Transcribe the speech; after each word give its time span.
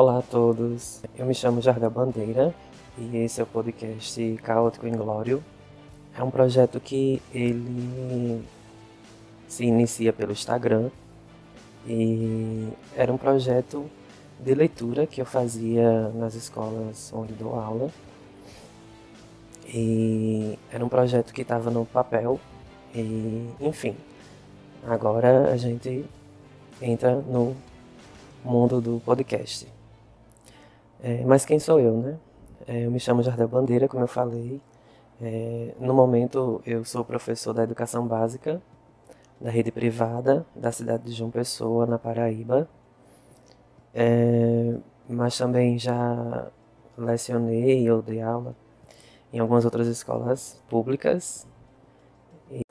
Olá 0.00 0.20
a 0.20 0.22
todos, 0.22 1.02
eu 1.16 1.26
me 1.26 1.34
chamo 1.34 1.60
Jardel 1.60 1.90
Bandeira 1.90 2.54
e 2.96 3.16
esse 3.16 3.40
é 3.40 3.42
o 3.42 3.46
podcast 3.48 4.36
Caótico 4.44 4.86
Inglório. 4.86 5.42
É 6.16 6.22
um 6.22 6.30
projeto 6.30 6.78
que 6.78 7.20
ele 7.34 8.44
se 9.48 9.64
inicia 9.64 10.12
pelo 10.12 10.30
Instagram 10.30 10.88
e 11.84 12.68
era 12.94 13.12
um 13.12 13.18
projeto 13.18 13.90
de 14.38 14.54
leitura 14.54 15.04
que 15.04 15.20
eu 15.20 15.26
fazia 15.26 16.10
nas 16.10 16.36
escolas 16.36 17.12
onde 17.12 17.32
dou 17.32 17.58
aula. 17.58 17.90
E 19.66 20.56
era 20.70 20.84
um 20.84 20.88
projeto 20.88 21.34
que 21.34 21.42
estava 21.42 21.72
no 21.72 21.84
papel 21.84 22.38
e, 22.94 23.50
enfim, 23.60 23.96
agora 24.86 25.50
a 25.50 25.56
gente 25.56 26.04
entra 26.80 27.16
no 27.16 27.56
mundo 28.44 28.80
do 28.80 29.02
podcast. 29.04 29.76
É, 31.02 31.24
mas 31.24 31.44
quem 31.44 31.58
sou 31.58 31.78
eu, 31.80 31.96
né? 31.96 32.18
É, 32.66 32.86
eu 32.86 32.90
me 32.90 33.00
chamo 33.00 33.22
Jardel 33.22 33.48
Bandeira, 33.48 33.88
como 33.88 34.02
eu 34.02 34.08
falei. 34.08 34.60
É, 35.20 35.74
no 35.80 35.94
momento, 35.94 36.62
eu 36.66 36.84
sou 36.84 37.04
professor 37.04 37.52
da 37.52 37.62
educação 37.64 38.06
básica 38.06 38.60
da 39.40 39.50
rede 39.50 39.70
privada 39.70 40.44
da 40.54 40.72
cidade 40.72 41.04
de 41.04 41.12
João 41.12 41.30
Pessoa, 41.30 41.86
na 41.86 41.98
Paraíba. 41.98 42.68
É, 43.94 44.76
mas 45.08 45.36
também 45.38 45.78
já 45.78 46.48
lecionei 46.96 47.90
ou 47.90 48.02
dei 48.02 48.20
aula 48.20 48.54
em 49.32 49.38
algumas 49.38 49.64
outras 49.64 49.86
escolas 49.86 50.62
públicas. 50.68 51.46
E, 52.50 52.62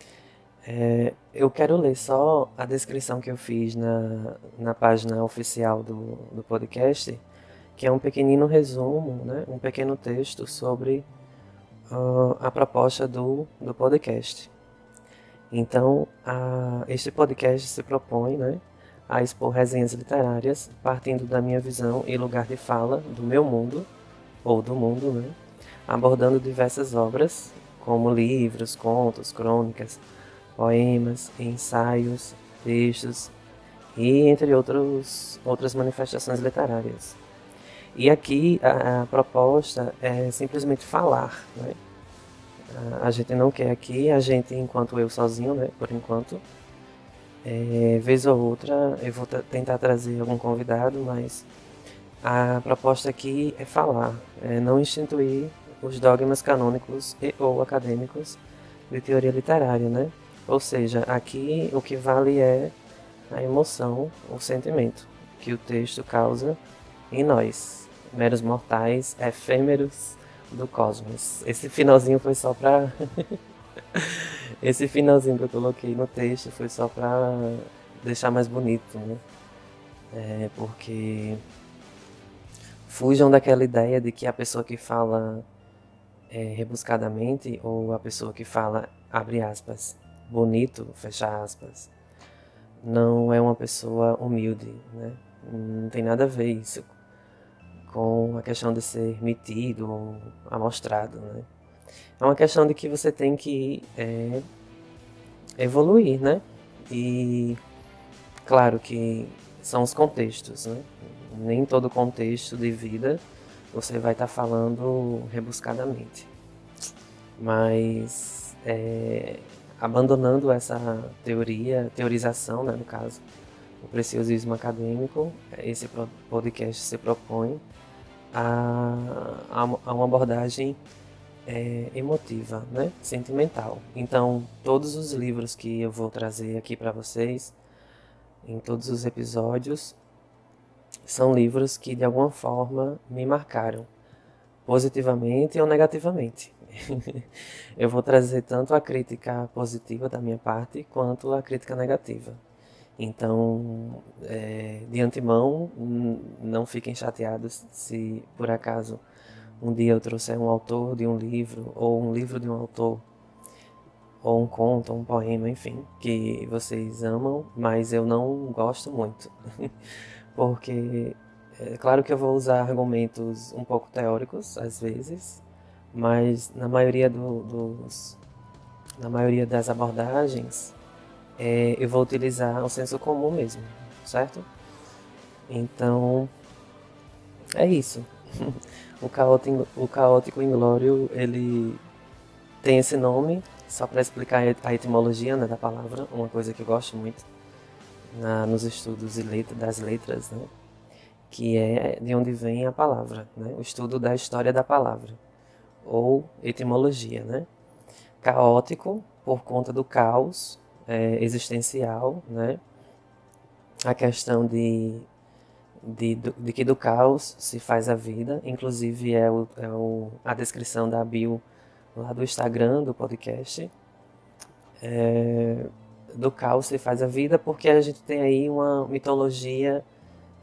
é, 0.67 1.13
eu 1.33 1.49
quero 1.49 1.77
ler 1.77 1.95
só 1.95 2.51
a 2.57 2.65
descrição 2.65 3.21
que 3.21 3.31
eu 3.31 3.37
fiz 3.37 3.75
na, 3.75 4.37
na 4.57 4.73
página 4.73 5.23
oficial 5.23 5.83
do, 5.83 6.17
do 6.31 6.43
podcast, 6.43 7.19
que 7.77 7.85
é 7.85 7.91
um 7.91 7.99
pequenino 7.99 8.47
resumo, 8.47 9.23
né, 9.23 9.45
um 9.47 9.59
pequeno 9.59 9.95
texto 9.95 10.47
sobre 10.47 11.05
uh, 11.91 12.35
a 12.39 12.49
proposta 12.49 13.07
do, 13.07 13.47
do 13.61 13.71
podcast. 13.71 14.49
Então, 15.51 16.07
a, 16.25 16.83
este 16.87 17.11
podcast 17.11 17.67
se 17.67 17.83
propõe 17.83 18.35
né, 18.35 18.59
a 19.07 19.21
expor 19.21 19.51
resenhas 19.51 19.93
literárias 19.93 20.71
partindo 20.81 21.23
da 21.25 21.39
minha 21.39 21.59
visão 21.59 22.03
e 22.07 22.17
lugar 22.17 22.47
de 22.47 22.57
fala 22.57 22.97
do 23.15 23.21
meu 23.21 23.43
mundo, 23.43 23.85
ou 24.43 24.59
do 24.59 24.73
mundo, 24.73 25.11
né, 25.11 25.29
abordando 25.87 26.39
diversas 26.39 26.95
obras, 26.95 27.53
como 27.81 28.11
livros, 28.11 28.75
contos, 28.75 29.31
crônicas, 29.31 29.99
poemas, 30.55 31.31
ensaios, 31.39 32.33
textos 32.63 33.29
e 33.95 34.21
entre 34.27 34.53
outros, 34.55 35.39
outras 35.45 35.75
manifestações 35.75 36.39
literárias. 36.39 37.26
E 37.97 38.11
aqui 38.11 38.59
a, 38.61 39.01
a 39.01 39.05
proposta 39.07 39.93
é 39.99 40.29
simplesmente 40.29 40.85
falar, 40.85 41.43
né? 41.55 41.73
A, 43.01 43.09
gente 43.09 43.33
não 43.33 43.49
quer 43.49 43.71
aqui, 43.71 44.11
a 44.11 44.19
gente, 44.19 44.53
enquanto 44.53 44.99
eu 44.99 45.09
sozinho, 45.09 45.55
né, 45.55 45.69
por 45.79 45.91
enquanto, 45.91 46.39
é, 47.43 47.97
vez 48.03 48.25
ou 48.27 48.37
outra 48.37 48.99
eu 49.01 49.11
vou 49.11 49.25
tentar 49.25 49.79
trazer 49.79 50.19
algum 50.19 50.37
convidado, 50.37 50.99
mas 50.99 51.43
a 52.23 52.61
proposta 52.63 53.09
aqui 53.09 53.55
é 53.57 53.65
falar, 53.65 54.13
é 54.43 54.59
não 54.59 54.79
instituir 54.79 55.49
os 55.81 55.99
dogmas 55.99 56.41
canônicos 56.41 57.15
e 57.21 57.33
ou 57.39 57.61
acadêmicos 57.63 58.37
de 58.91 59.01
teoria 59.01 59.31
literária, 59.31 59.89
né? 59.89 60.11
Ou 60.47 60.59
seja, 60.59 61.03
aqui 61.07 61.69
o 61.73 61.81
que 61.81 61.95
vale 61.95 62.37
é 62.37 62.69
a 63.31 63.41
emoção, 63.41 64.11
o 64.29 64.39
sentimento 64.39 65.07
que 65.39 65.51
o 65.51 65.57
texto 65.57 66.03
causa 66.03 66.55
em 67.11 67.23
nós, 67.23 67.86
meros 68.17 68.41
mortais, 68.41 69.15
efêmeros 69.19 70.17
do 70.51 70.67
cosmos. 70.67 71.43
Esse 71.45 71.69
finalzinho 71.69 72.19
foi 72.19 72.33
só 72.33 72.53
pra. 72.53 72.91
Esse 74.61 74.87
finalzinho 74.87 75.37
que 75.37 75.43
eu 75.43 75.49
coloquei 75.49 75.93
no 75.93 76.07
texto 76.07 76.51
foi 76.51 76.67
só 76.67 76.87
pra 76.87 77.31
deixar 78.03 78.31
mais 78.31 78.47
bonito, 78.47 78.97
né? 78.97 79.17
É 80.13 80.49
porque 80.55 81.37
fujam 82.87 83.29
daquela 83.29 83.63
ideia 83.63 84.01
de 84.01 84.11
que 84.11 84.25
a 84.25 84.33
pessoa 84.33 84.63
que 84.63 84.77
fala 84.77 85.43
é, 86.31 86.43
rebuscadamente 86.55 87.59
ou 87.61 87.93
a 87.93 87.99
pessoa 87.99 88.33
que 88.33 88.43
fala, 88.43 88.89
abre 89.11 89.41
aspas, 89.41 89.95
bonito, 90.29 90.87
fecha 90.95 91.43
aspas, 91.43 91.89
não 92.83 93.31
é 93.31 93.39
uma 93.39 93.53
pessoa 93.53 94.15
humilde, 94.15 94.73
né? 94.93 95.11
Não 95.51 95.89
tem 95.89 96.01
nada 96.01 96.23
a 96.23 96.27
ver 96.27 96.51
isso 96.51 96.83
com 97.91 98.37
a 98.37 98.41
questão 98.41 98.73
de 98.73 98.81
ser 98.81 99.21
metido 99.23 99.89
ou 99.89 100.15
amostrado, 100.49 101.19
né? 101.19 101.43
É 102.19 102.23
uma 102.23 102.35
questão 102.35 102.65
de 102.65 102.73
que 102.73 102.89
você 102.89 103.11
tem 103.11 103.35
que 103.35 103.83
é, 103.97 104.41
evoluir, 105.57 106.19
né? 106.19 106.41
E 106.91 107.57
claro 108.45 108.79
que 108.79 109.27
são 109.61 109.83
os 109.83 109.93
contextos, 109.93 110.65
né? 110.65 110.81
Nem 111.37 111.65
todo 111.65 111.89
contexto 111.89 112.57
de 112.57 112.71
vida 112.71 113.19
você 113.73 113.99
vai 113.99 114.13
estar 114.13 114.25
tá 114.25 114.33
falando 114.33 115.23
rebuscadamente. 115.31 116.27
Mas 117.39 118.55
é, 118.65 119.37
abandonando 119.79 120.51
essa 120.51 121.11
teoria, 121.23 121.91
teorização, 121.95 122.63
né, 122.63 122.71
no 122.73 122.85
caso, 122.85 123.21
o 123.83 123.87
preciosismo 123.87 124.53
acadêmico, 124.53 125.31
esse 125.57 125.89
podcast 126.29 126.81
se 126.81 126.97
propõe 126.97 127.59
a, 128.33 128.95
a, 129.49 129.93
uma 129.93 130.05
abordagem 130.05 130.75
é, 131.45 131.89
emotiva, 131.95 132.65
né, 132.71 132.91
sentimental. 133.01 133.79
Então, 133.95 134.43
todos 134.63 134.95
os 134.95 135.13
livros 135.13 135.55
que 135.55 135.81
eu 135.81 135.91
vou 135.91 136.09
trazer 136.09 136.57
aqui 136.57 136.75
para 136.75 136.91
vocês, 136.91 137.53
em 138.47 138.59
todos 138.59 138.89
os 138.89 139.05
episódios, 139.05 139.95
são 141.05 141.33
livros 141.33 141.77
que 141.77 141.95
de 141.95 142.03
alguma 142.03 142.31
forma 142.31 142.99
me 143.09 143.25
marcaram, 143.25 143.87
positivamente 144.65 145.59
ou 145.59 145.65
negativamente. 145.65 146.53
eu 147.77 147.89
vou 147.89 148.03
trazer 148.03 148.41
tanto 148.41 148.75
a 148.75 148.81
crítica 148.81 149.49
positiva 149.53 150.09
da 150.09 150.19
minha 150.19 150.37
parte 150.37 150.85
quanto 150.91 151.33
a 151.33 151.41
crítica 151.41 151.75
negativa. 151.75 152.46
Então, 152.99 154.01
é, 154.23 154.83
de 154.89 154.99
antemão, 155.01 155.71
não 156.41 156.65
fiquem 156.65 156.95
chateados 156.95 157.65
se 157.71 158.23
por 158.35 158.49
acaso 158.49 158.99
um 159.61 159.73
dia 159.73 159.93
eu 159.93 159.99
trouxer 159.99 160.39
um 160.39 160.49
autor 160.49 160.95
de 160.95 161.05
um 161.05 161.17
livro, 161.17 161.71
ou 161.75 162.01
um 162.01 162.13
livro 162.13 162.39
de 162.39 162.49
um 162.49 162.53
autor, 162.53 162.99
ou 164.23 164.41
um 164.43 164.47
conto, 164.47 164.93
um 164.93 165.03
poema, 165.03 165.49
enfim, 165.49 165.85
que 165.99 166.47
vocês 166.49 167.03
amam, 167.03 167.45
mas 167.55 167.93
eu 167.93 168.05
não 168.05 168.51
gosto 168.51 168.91
muito. 168.91 169.31
Porque 170.35 171.15
é 171.59 171.77
claro 171.77 172.03
que 172.03 172.11
eu 172.11 172.17
vou 172.17 172.35
usar 172.35 172.61
argumentos 172.61 173.53
um 173.53 173.63
pouco 173.63 173.89
teóricos, 173.91 174.57
às 174.57 174.79
vezes, 174.79 175.43
mas 175.93 176.51
na 176.55 176.67
maioria 176.67 177.09
do, 177.09 177.43
dos 177.43 178.17
na 178.99 179.09
maioria 179.09 179.45
das 179.45 179.69
abordagens 179.69 180.73
é, 181.39 181.75
eu 181.79 181.87
vou 181.87 182.01
utilizar 182.01 182.63
o 182.63 182.69
senso 182.69 182.97
comum 182.97 183.31
mesmo, 183.31 183.61
certo? 184.05 184.43
Então 185.49 186.27
é 187.55 187.65
isso. 187.65 188.05
o 189.01 189.07
caótico, 189.07 189.67
o 189.75 189.87
caótico 189.87 190.41
inglório 190.41 191.09
ele 191.13 191.77
tem 192.61 192.79
esse 192.79 192.97
nome 192.97 193.41
só 193.67 193.85
para 193.85 194.01
explicar 194.01 194.43
a 194.63 194.73
etimologia 194.73 195.35
né, 195.35 195.45
da 195.45 195.57
palavra, 195.57 196.07
uma 196.11 196.27
coisa 196.27 196.53
que 196.53 196.61
eu 196.61 196.65
gosto 196.65 196.95
muito 196.95 197.23
na, 198.13 198.45
nos 198.45 198.63
estudos 198.63 199.17
letra, 199.17 199.55
das 199.55 199.79
letras, 199.79 200.31
né? 200.31 200.45
que 201.29 201.57
é 201.57 201.99
de 202.01 202.15
onde 202.15 202.31
vem 202.31 202.65
a 202.65 202.71
palavra, 202.71 203.27
né? 203.35 203.53
o 203.57 203.61
estudo 203.61 203.99
da 203.99 204.15
história 204.15 204.53
da 204.53 204.63
palavra 204.63 205.13
ou 205.85 206.29
etimologia, 206.43 207.23
né? 207.23 207.45
Caótico 208.21 209.03
por 209.23 209.41
conta 209.43 209.71
do 209.71 209.83
caos 209.83 210.59
é, 210.87 211.23
existencial, 211.23 212.23
né? 212.27 212.59
A 213.85 213.93
questão 213.93 214.45
de, 214.45 214.99
de, 215.83 216.15
de, 216.15 216.53
que 216.53 216.63
do 216.63 216.75
caos 216.75 217.35
se 217.37 217.59
faz 217.59 217.89
a 217.89 217.95
vida, 217.95 218.41
inclusive 218.43 219.13
é, 219.13 219.29
o, 219.29 219.47
é 219.57 219.67
o, 219.67 220.11
a 220.25 220.33
descrição 220.33 220.89
da 220.89 221.03
bio 221.03 221.41
lá 221.95 222.13
do 222.13 222.23
Instagram 222.23 222.83
do 222.83 222.93
podcast. 222.93 223.69
É, 224.81 225.65
do 226.13 226.31
caos 226.31 226.67
se 226.67 226.77
faz 226.77 227.01
a 227.01 227.07
vida, 227.07 227.37
porque 227.37 227.69
a 227.69 227.81
gente 227.81 228.01
tem 228.03 228.21
aí 228.21 228.49
uma 228.49 228.87
mitologia 228.87 229.83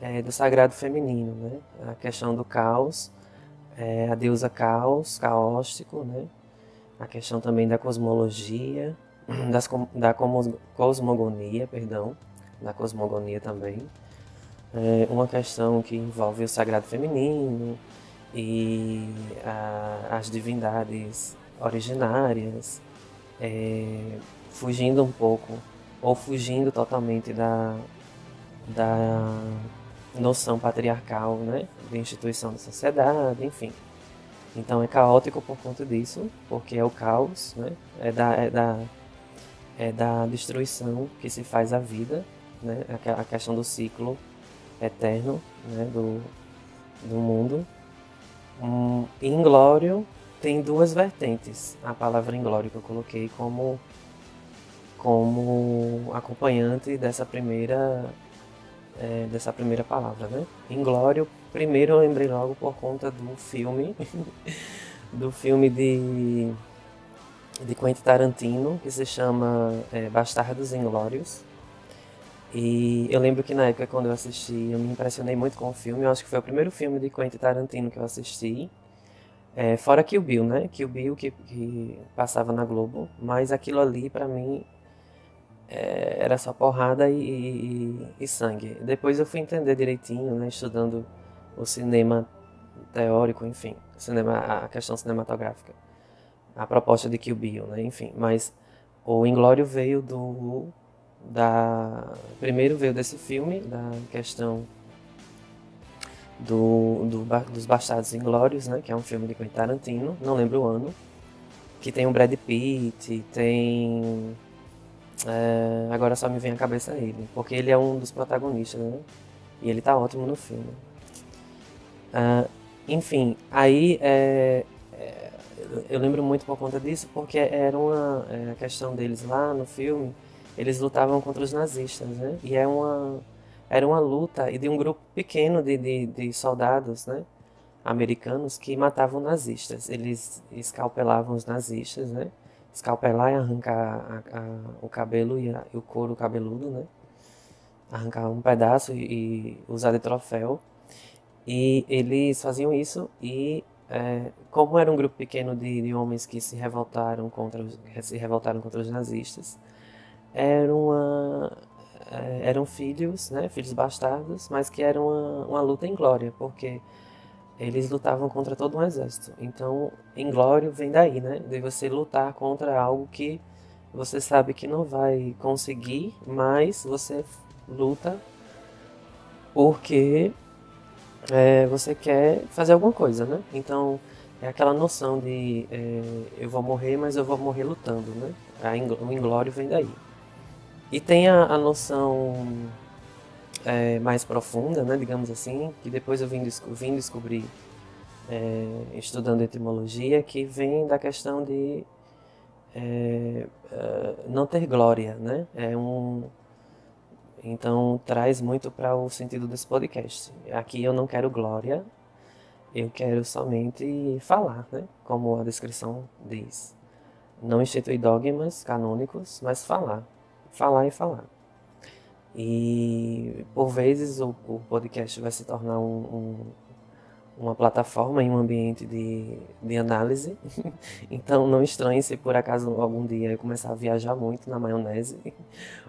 é, 0.00 0.22
do 0.22 0.30
sagrado 0.30 0.74
feminino, 0.74 1.34
né? 1.34 1.60
A 1.90 1.94
questão 1.94 2.34
do 2.34 2.44
caos 2.44 3.12
é, 3.76 4.08
a 4.08 4.14
deusa 4.14 4.48
caos, 4.48 5.18
caóstico, 5.18 6.04
né? 6.04 6.26
A 6.98 7.06
questão 7.06 7.40
também 7.40 7.66
da 7.66 7.76
cosmologia, 7.76 8.96
das, 9.50 9.68
da 9.94 10.14
cosmogonia, 10.76 11.66
perdão, 11.66 12.16
da 12.60 12.72
cosmogonia 12.72 13.40
também. 13.40 13.78
é, 14.74 15.06
uma 15.10 15.26
questão 15.28 15.80
que 15.82 15.96
envolve 15.96 16.44
o 16.44 16.48
sagrado 16.48 16.86
feminino 16.86 17.78
e 18.34 19.08
a, 19.44 20.16
as 20.16 20.30
divindades 20.30 21.36
originárias, 21.60 22.82
é, 23.40 24.18
fugindo 24.50 25.02
um 25.04 25.12
pouco 25.12 25.54
ou 26.02 26.14
fugindo 26.14 26.72
totalmente 26.72 27.32
da, 27.32 27.76
da 28.68 29.40
noção 30.14 30.58
patriarcal, 30.58 31.36
né, 31.36 31.68
de 31.90 31.98
instituição 31.98 32.52
da 32.52 32.58
sociedade, 32.58 33.44
enfim. 33.44 33.72
Então 34.56 34.82
é 34.82 34.86
caótico 34.86 35.40
por 35.40 35.56
conta 35.58 35.84
disso, 35.84 36.30
porque 36.48 36.76
é 36.76 36.84
o 36.84 36.90
caos, 36.90 37.54
né, 37.56 37.72
é 38.00 38.12
da, 38.12 38.32
é 38.34 38.50
da, 38.50 38.78
é 39.78 39.92
da 39.92 40.26
destruição 40.26 41.08
que 41.20 41.28
se 41.28 41.42
faz 41.42 41.72
a 41.72 41.78
vida, 41.78 42.24
né, 42.62 42.84
a 43.18 43.24
questão 43.24 43.54
do 43.54 43.64
ciclo 43.64 44.16
eterno 44.80 45.40
né, 45.68 45.88
do, 45.92 46.20
do 47.04 47.16
mundo. 47.16 47.66
Um, 48.62 49.06
inglório 49.20 50.06
tem 50.40 50.62
duas 50.62 50.94
vertentes. 50.94 51.76
A 51.82 51.92
palavra 51.92 52.36
inglório 52.36 52.70
que 52.70 52.76
eu 52.76 52.82
coloquei 52.82 53.30
como 53.36 53.80
como 54.98 56.10
acompanhante 56.14 56.96
dessa 56.96 57.26
primeira 57.26 58.06
é, 58.98 59.26
dessa 59.30 59.52
primeira 59.52 59.84
palavra, 59.84 60.28
né? 60.28 60.46
Inglório, 60.70 61.28
primeiro 61.52 61.94
eu 61.94 61.98
lembrei 61.98 62.28
logo 62.28 62.54
por 62.54 62.74
conta 62.76 63.10
do 63.10 63.36
filme 63.36 63.94
do 65.12 65.30
filme 65.30 65.68
de 65.68 66.52
de 67.60 67.74
Quentin 67.74 68.02
Tarantino 68.02 68.80
que 68.82 68.90
se 68.90 69.04
chama 69.06 69.72
é, 69.92 70.08
Bastardos 70.08 70.72
Inglórios. 70.72 71.42
E 72.52 73.08
eu 73.10 73.20
lembro 73.20 73.42
que 73.42 73.54
na 73.54 73.66
época 73.66 73.86
quando 73.86 74.06
eu 74.06 74.12
assisti 74.12 74.70
eu 74.72 74.78
me 74.78 74.92
impressionei 74.92 75.36
muito 75.36 75.56
com 75.56 75.68
o 75.68 75.72
filme. 75.72 76.04
Eu 76.04 76.10
acho 76.10 76.24
que 76.24 76.30
foi 76.30 76.38
o 76.38 76.42
primeiro 76.42 76.70
filme 76.70 76.98
de 76.98 77.10
Quentin 77.10 77.38
Tarantino 77.38 77.90
que 77.90 77.98
eu 77.98 78.04
assisti. 78.04 78.70
É, 79.56 79.76
fora 79.76 80.02
Kill 80.02 80.20
Bill, 80.20 80.44
né? 80.44 80.68
Kill 80.72 80.88
Bill 80.88 81.16
que, 81.16 81.30
que 81.30 81.98
passava 82.16 82.52
na 82.52 82.64
Globo, 82.64 83.08
mas 83.20 83.52
aquilo 83.52 83.80
ali 83.80 84.10
para 84.10 84.26
mim 84.26 84.64
é, 85.68 86.16
era 86.20 86.38
só 86.38 86.52
porrada 86.52 87.08
e, 87.08 87.20
e, 87.20 88.08
e, 88.20 88.28
sangue. 88.28 88.76
Depois 88.80 89.18
eu 89.18 89.26
fui 89.26 89.40
entender 89.40 89.74
direitinho, 89.74 90.34
né, 90.36 90.48
estudando 90.48 91.04
o 91.56 91.64
cinema 91.64 92.26
teórico, 92.92 93.44
enfim, 93.46 93.76
cinema, 93.96 94.38
a 94.38 94.68
questão 94.68 94.96
cinematográfica, 94.96 95.72
a 96.56 96.66
proposta 96.66 97.08
de 97.08 97.18
Kill 97.18 97.36
Bill, 97.36 97.66
né, 97.66 97.82
enfim. 97.82 98.12
Mas 98.16 98.52
o 99.04 99.26
Inglório 99.26 99.64
veio 99.64 100.00
do 100.00 100.66
da 101.30 102.12
primeiro 102.38 102.76
veio 102.76 102.92
desse 102.92 103.16
filme, 103.16 103.60
da 103.60 103.90
questão 104.10 104.66
do, 106.38 107.06
do 107.06 107.50
dos 107.50 107.66
Bastardos 107.66 108.12
Inglórios, 108.14 108.68
né, 108.68 108.82
que 108.82 108.92
é 108.92 108.96
um 108.96 109.02
filme 109.02 109.26
de 109.26 109.34
Quentin 109.34 109.54
Tarantino, 109.54 110.16
não 110.20 110.34
lembro 110.34 110.60
o 110.60 110.66
ano, 110.66 110.94
que 111.80 111.90
tem 111.90 112.06
o 112.06 112.10
Brad 112.10 112.32
Pitt, 112.34 113.24
tem 113.32 114.36
é, 115.26 115.88
agora 115.90 116.16
só 116.16 116.28
me 116.28 116.38
vem 116.38 116.52
à 116.52 116.56
cabeça 116.56 116.92
ele, 116.92 117.28
porque 117.34 117.54
ele 117.54 117.70
é 117.70 117.78
um 117.78 117.98
dos 117.98 118.10
protagonistas, 118.10 118.80
né? 118.80 118.98
E 119.62 119.70
ele 119.70 119.80
tá 119.80 119.96
ótimo 119.96 120.26
no 120.26 120.36
filme. 120.36 120.72
Uh, 122.12 122.48
enfim, 122.86 123.36
aí 123.50 123.98
é, 124.02 124.64
é, 124.92 125.30
eu 125.88 125.98
lembro 125.98 126.22
muito 126.22 126.44
por 126.44 126.56
conta 126.58 126.80
disso, 126.80 127.08
porque 127.12 127.38
era 127.38 127.78
uma 127.78 128.26
é, 128.30 128.54
questão 128.58 128.94
deles 128.94 129.24
lá 129.24 129.54
no 129.54 129.66
filme, 129.66 130.14
eles 130.56 130.80
lutavam 130.80 131.20
contra 131.20 131.42
os 131.42 131.52
nazistas, 131.52 132.08
né? 132.08 132.38
E 132.42 132.56
é 132.56 132.66
uma, 132.66 133.20
era 133.68 133.86
uma 133.86 133.98
luta 133.98 134.50
e 134.50 134.58
de 134.58 134.68
um 134.68 134.76
grupo 134.76 135.00
pequeno 135.14 135.62
de, 135.62 135.76
de, 135.76 136.06
de 136.06 136.32
soldados, 136.32 137.06
né? 137.06 137.24
Americanos 137.84 138.56
que 138.58 138.76
matavam 138.76 139.20
nazistas. 139.20 139.90
Eles 139.90 140.42
escalpelavam 140.52 141.36
os 141.36 141.44
nazistas, 141.44 142.10
né? 142.10 142.30
escalpelar 142.74 143.32
e 143.32 143.36
arrancar 143.36 144.24
a, 144.32 144.38
a, 144.38 144.58
o 144.82 144.88
cabelo 144.88 145.38
e, 145.38 145.48
a, 145.48 145.62
e, 145.72 145.76
o 145.76 145.82
couro 145.82 146.16
cabeludo, 146.16 146.70
né? 146.70 146.84
Arrancar 147.90 148.28
um 148.28 148.42
pedaço 148.42 148.92
e, 148.92 149.04
e, 149.04 149.64
usar 149.68 149.92
de 149.92 150.00
troféu. 150.00 150.60
E 151.46 151.84
eles 151.88 152.42
faziam 152.42 152.72
isso 152.72 153.08
e 153.22 153.62
é, 153.88 154.30
como 154.50 154.78
era 154.78 154.90
um 154.90 154.96
grupo 154.96 155.16
pequeno 155.16 155.54
de, 155.54 155.82
de, 155.82 155.94
homens 155.94 156.26
que 156.26 156.40
se 156.40 156.56
revoltaram 156.56 157.28
contra 157.28 157.62
os, 157.62 157.78
se 158.02 158.16
revoltaram 158.16 158.60
contra 158.60 158.80
os 158.80 158.90
nazistas, 158.90 159.58
era 160.32 160.74
uma, 160.74 161.52
é, 162.10 162.48
eram 162.48 162.64
filhos, 162.66 163.30
né, 163.30 163.48
filhos 163.48 163.72
bastardos, 163.72 164.48
mas 164.48 164.68
que 164.70 164.82
era 164.82 165.00
uma, 165.00 165.46
uma 165.46 165.60
luta 165.60 165.86
em 165.86 165.94
glória, 165.94 166.32
porque 166.38 166.80
eles 167.58 167.90
lutavam 167.90 168.28
contra 168.28 168.56
todo 168.56 168.78
um 168.78 168.82
exército. 168.82 169.32
Então, 169.38 169.92
inglório 170.16 170.72
vem 170.72 170.90
daí, 170.90 171.20
né? 171.20 171.38
De 171.38 171.60
você 171.60 171.88
lutar 171.88 172.32
contra 172.34 172.80
algo 172.80 173.08
que 173.12 173.40
você 173.92 174.20
sabe 174.20 174.52
que 174.52 174.66
não 174.66 174.82
vai 174.82 175.36
conseguir, 175.38 176.12
mas 176.26 176.84
você 176.84 177.24
luta 177.68 178.18
porque 179.54 180.32
é, 181.30 181.66
você 181.66 181.94
quer 181.94 182.42
fazer 182.50 182.72
alguma 182.72 182.92
coisa, 182.92 183.24
né? 183.24 183.40
Então, 183.52 183.98
é 184.42 184.48
aquela 184.48 184.74
noção 184.74 185.18
de 185.18 185.66
é, 185.70 186.02
eu 186.38 186.48
vou 186.48 186.62
morrer, 186.62 186.96
mas 186.96 187.16
eu 187.16 187.24
vou 187.24 187.38
morrer 187.38 187.64
lutando, 187.64 188.10
né? 188.12 188.32
o 189.00 189.12
inglório 189.12 189.52
vem 189.52 189.68
daí. 189.68 189.88
E 190.90 191.00
tem 191.00 191.28
a, 191.28 191.44
a 191.44 191.58
noção 191.58 192.46
é, 193.64 193.98
mais 193.98 194.24
profunda, 194.24 194.82
né, 194.82 194.96
digamos 194.96 195.30
assim, 195.30 195.72
que 195.82 195.90
depois 195.90 196.20
eu 196.20 196.28
vim, 196.28 196.42
vim 196.68 196.94
descobrir 196.94 197.44
é, 198.30 198.66
estudando 198.94 199.42
etimologia, 199.42 200.22
que 200.22 200.44
vem 200.44 200.86
da 200.86 200.98
questão 200.98 201.44
de 201.44 201.84
é, 202.74 203.46
é 203.72 204.14
não 204.28 204.46
ter 204.46 204.66
glória, 204.66 205.14
né? 205.16 205.46
É 205.54 205.76
um 205.76 206.24
então 207.44 208.00
traz 208.06 208.40
muito 208.40 208.70
para 208.70 208.96
o 208.96 209.10
sentido 209.10 209.46
desse 209.46 209.66
podcast. 209.66 210.32
Aqui 210.50 210.82
eu 210.82 210.94
não 210.94 211.06
quero 211.06 211.28
glória, 211.28 211.84
eu 212.74 212.90
quero 212.90 213.22
somente 213.22 214.18
falar, 214.20 214.66
né? 214.72 214.88
Como 215.04 215.38
a 215.38 215.44
descrição 215.44 216.08
diz. 216.24 216.74
Não 217.42 217.60
instituir 217.60 218.00
dogmas 218.00 218.64
canônicos, 218.64 219.42
mas 219.42 219.64
falar. 219.64 220.02
Falar 220.50 220.86
e 220.86 220.90
falar. 220.90 221.24
E 222.34 223.44
por 223.54 223.68
vezes 223.68 224.20
o, 224.20 224.34
o 224.48 224.60
podcast 224.68 225.20
vai 225.20 225.30
se 225.30 225.44
tornar 225.44 225.78
um, 225.78 225.84
um, 225.84 226.36
uma 227.36 227.54
plataforma 227.54 228.22
em 228.22 228.30
um 228.30 228.36
ambiente 228.36 228.86
de, 228.86 229.38
de 229.62 229.76
análise. 229.76 230.36
então 231.10 231.46
não 231.46 231.62
estranhe 231.62 232.02
se 232.02 232.16
por 232.16 232.36
acaso 232.36 232.70
algum 232.80 233.04
dia 233.06 233.32
eu 233.32 233.38
começar 233.38 233.72
a 233.72 233.74
viajar 233.74 234.14
muito 234.14 234.48
na 234.48 234.58
maionese 234.58 235.18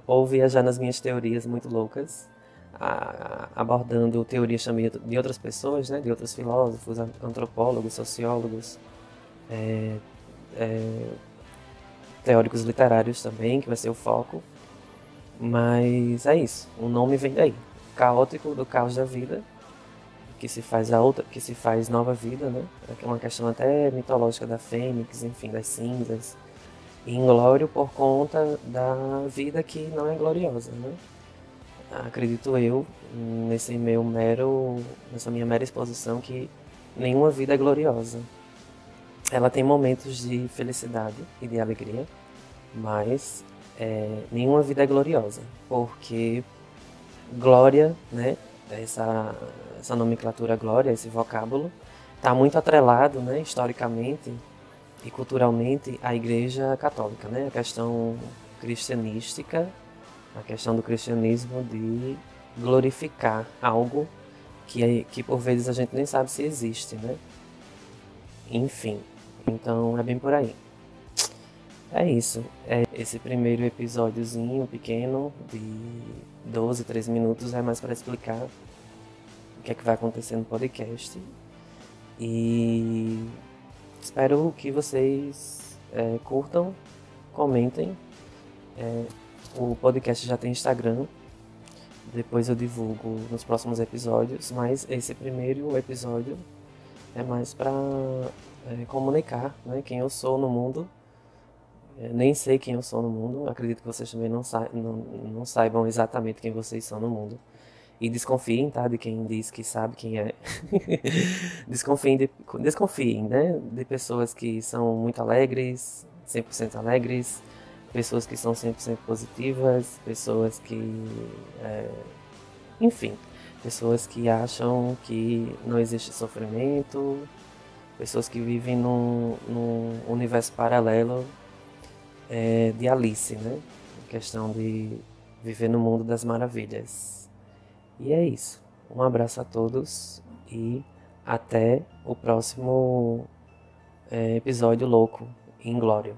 ou 0.08 0.26
viajar 0.26 0.64
nas 0.64 0.78
minhas 0.78 1.00
teorias 1.00 1.46
muito 1.46 1.70
loucas, 1.70 2.28
a, 2.74 3.50
abordando 3.56 4.24
teorias 4.26 4.64
também 4.64 4.90
de 4.90 5.18
outras 5.18 5.38
pessoas, 5.38 5.90
né, 5.90 6.02
de 6.02 6.10
outros 6.10 6.34
filósofos, 6.34 7.00
antropólogos, 7.24 7.94
sociólogos, 7.94 8.80
é, 9.50 9.96
é, 10.58 11.10
teóricos 12.24 12.64
literários 12.64 13.22
também, 13.22 13.62
que 13.62 13.68
vai 13.68 13.78
ser 13.78 13.90
o 13.90 13.94
foco. 13.94 14.44
Mas 15.40 16.26
é 16.26 16.36
isso, 16.36 16.68
o 16.80 16.88
nome 16.88 17.18
vem 17.18 17.34
daí. 17.34 17.54
Caótico 17.96 18.56
do 18.56 18.66
caos 18.66 18.96
da 18.96 19.06
vida, 19.06 19.42
que 20.40 20.48
se 20.48 20.62
faz 20.62 20.92
a 20.92 21.02
outra, 21.02 21.24
que 21.32 21.40
se 21.40 21.56
faz 21.56 21.90
nova 21.90 22.14
vida, 22.14 22.50
né? 22.50 22.64
É 23.02 23.06
uma 23.06 23.20
questão 23.20 23.48
até 23.48 23.90
mitológica 23.92 24.46
da 24.46 24.58
fênix, 24.58 25.24
enfim, 25.24 25.50
das 25.50 25.68
cinzas. 25.68 26.36
E 27.06 27.16
inglório 27.16 27.68
por 27.68 27.92
conta 27.92 28.60
da 28.64 29.26
vida 29.28 29.62
que 29.64 29.88
não 29.96 30.12
é 30.12 30.16
gloriosa, 30.16 30.72
né? 30.72 30.94
Acredito 31.92 32.58
eu, 32.58 32.86
nesse 33.14 33.78
meu 33.78 34.04
mero, 34.04 34.84
nessa 35.12 35.32
minha 35.32 35.46
mera 35.46 35.64
exposição, 35.64 36.20
que 36.20 36.50
nenhuma 36.98 37.30
vida 37.32 37.54
é 37.54 37.58
gloriosa. 37.58 38.20
Ela 39.32 39.50
tem 39.50 39.64
momentos 39.64 40.18
de 40.28 40.48
felicidade 40.50 41.16
e 41.42 41.48
de 41.48 41.60
alegria, 41.60 42.06
mas 42.74 43.44
é, 43.80 44.24
nenhuma 44.32 44.62
vida 44.62 44.84
é 44.84 44.88
gloriosa, 44.88 45.42
porque 45.70 46.44
glória, 47.34 47.96
né, 48.12 48.38
essa, 48.72 49.36
essa 49.80 49.96
nomenclatura 49.96 50.56
glória, 50.56 50.92
esse 50.92 51.10
vocábulo, 51.10 51.72
está 52.18 52.34
muito 52.34 52.58
atrelado, 52.58 53.20
né, 53.20 53.40
historicamente 53.42 54.34
e 55.04 55.12
culturalmente, 55.12 56.00
à 56.02 56.16
Igreja 56.16 56.76
Católica, 56.78 57.28
né, 57.28 57.48
a 57.48 57.52
questão 57.52 58.18
cristianística, 58.60 59.70
a 60.36 60.42
questão 60.42 60.76
do 60.76 60.82
cristianismo 60.82 61.64
de 61.64 62.18
glorificar 62.58 63.46
algo 63.62 64.08
que, 64.68 65.06
que 65.12 65.22
por 65.22 65.38
vezes 65.38 65.70
a 65.70 65.74
gente 65.74 65.96
nem 65.96 66.06
sabe 66.06 66.32
se 66.32 66.44
existe, 66.44 66.96
né? 66.96 67.16
Enfim, 68.50 69.00
então 69.48 69.98
é 69.98 70.04
bem 70.04 70.18
por 70.18 70.34
aí. 70.34 70.56
É 71.92 72.10
isso. 72.10 72.44
É 72.68 72.84
esse 72.94 73.20
primeiro 73.20 73.64
episódiozinho 73.64 74.68
pequeno 74.68 75.32
de 75.52 75.62
12, 76.46 76.84
13 76.84 77.12
minutos 77.12 77.54
é 77.54 77.62
mais 77.62 77.80
para 77.80 77.94
explicar 77.94 78.48
que 79.66 79.72
é 79.72 79.76
que 79.76 79.84
vai 79.84 79.96
acontecer 79.96 80.36
no 80.36 80.46
podcast. 80.46 81.20
E 82.20 83.28
espero 84.00 84.54
que 84.56 84.72
vocês 84.72 85.78
é, 85.92 86.20
curtam, 86.24 86.74
comentem. 87.34 87.98
É, 88.78 89.06
o 89.58 89.76
podcast 89.76 90.26
já 90.26 90.38
tem 90.38 90.52
Instagram. 90.52 91.06
Depois 92.14 92.48
eu 92.48 92.56
divulgo 92.56 93.20
nos 93.32 93.44
próximos 93.44 93.80
episódios, 93.80 94.52
mas 94.52 94.86
esse 94.88 95.16
primeiro 95.16 95.76
episódio 95.76 96.38
é 97.16 97.24
mais 97.24 97.54
para 97.54 97.72
é, 97.72 98.86
comunicar 98.86 99.56
né, 99.66 99.82
quem 99.84 99.98
eu 99.98 100.10
sou 100.10 100.38
no 100.38 100.48
mundo. 100.48 100.88
Nem 101.98 102.34
sei 102.34 102.60
quem 102.60 102.74
eu 102.74 102.82
sou 102.82 103.02
no 103.02 103.10
mundo, 103.10 103.50
acredito 103.50 103.80
que 103.82 103.88
vocês 103.88 104.12
também 104.12 104.28
não, 104.30 104.44
sa 104.44 104.68
não, 104.74 104.94
não 104.94 105.46
saibam 105.46 105.88
exatamente 105.88 106.42
quem 106.42 106.52
vocês 106.52 106.84
são 106.84 107.00
no 107.00 107.10
mundo. 107.10 107.40
E 108.02 108.10
desconfiem, 108.10 108.70
tá? 108.70 108.88
De 108.90 108.98
quem 108.98 109.26
diz 109.26 109.50
que 109.50 109.64
sabe 109.64 109.96
quem 109.96 110.20
é. 110.20 110.34
desconfiem, 111.66 112.18
de, 112.18 112.30
desconfiem, 112.60 113.24
né? 113.24 113.58
De 113.72 113.86
pessoas 113.86 114.34
que 114.34 114.62
são 114.62 114.96
muito 114.96 115.22
alegres, 115.22 116.06
100% 116.28 116.76
alegres, 116.76 117.42
pessoas 117.94 118.26
que 118.26 118.36
são 118.36 118.52
100% 118.52 118.98
positivas, 119.08 120.02
pessoas 120.04 120.60
que. 120.60 121.06
É, 121.64 121.90
enfim, 122.82 123.14
pessoas 123.64 124.06
que 124.06 124.28
acham 124.28 124.98
que 125.04 125.56
não 125.66 125.80
existe 125.80 126.12
sofrimento, 126.12 127.26
pessoas 127.98 128.28
que 128.28 128.42
vivem 128.42 128.76
num, 128.76 129.38
num 129.48 130.02
universo 130.10 130.52
paralelo 130.52 131.26
é, 132.30 132.72
de 132.78 132.88
Alice, 132.88 133.36
né? 133.36 133.60
A 134.06 134.10
questão 134.10 134.52
de 134.52 134.98
viver 135.44 135.70
no 135.70 135.80
mundo 135.80 136.04
das 136.04 136.24
maravilhas. 136.24 137.30
E 138.00 138.12
é 138.12 138.26
isso. 138.26 138.62
Um 138.94 139.02
abraço 139.02 139.42
a 139.42 139.44
todos 139.44 140.22
e 140.50 140.84
até 141.26 141.82
o 142.04 142.16
próximo 142.16 143.28
é, 144.12 144.36
episódio 144.36 144.88
louco 144.88 145.28
em 145.64 145.80
Glória. 145.80 146.16